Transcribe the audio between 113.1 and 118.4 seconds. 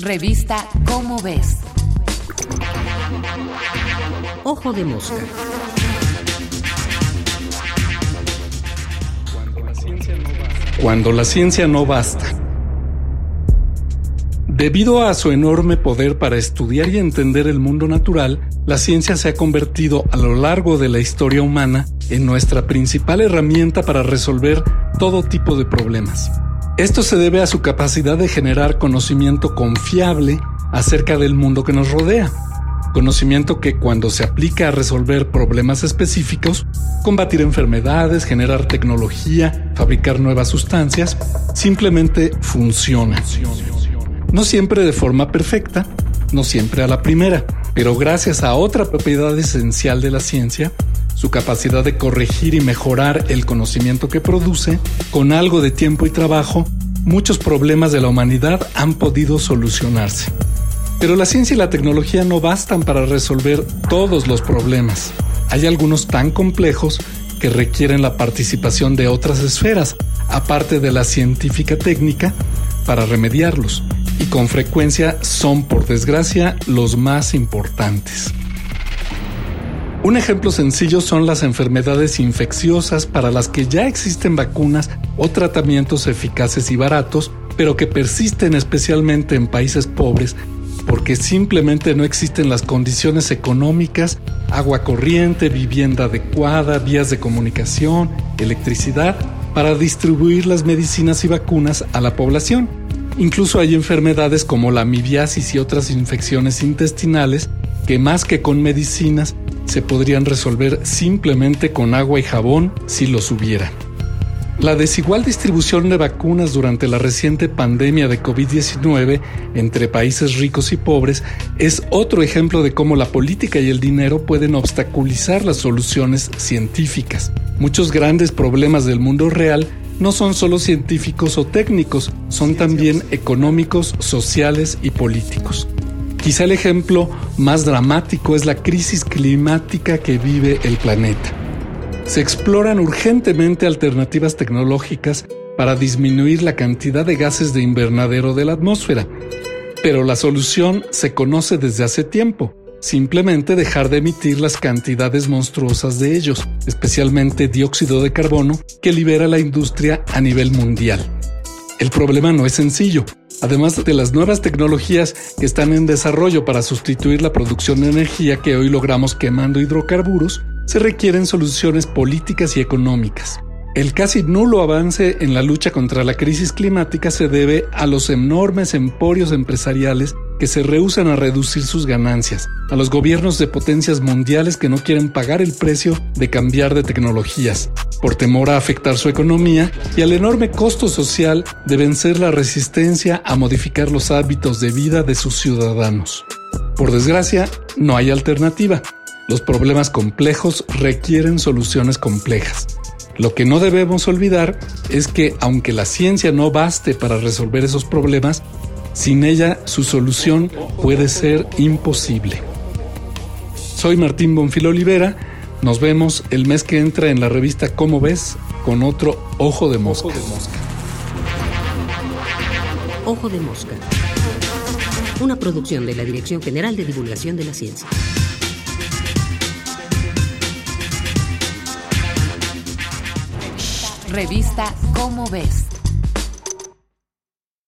hubiera. La desigual distribución de vacunas durante la reciente pandemia de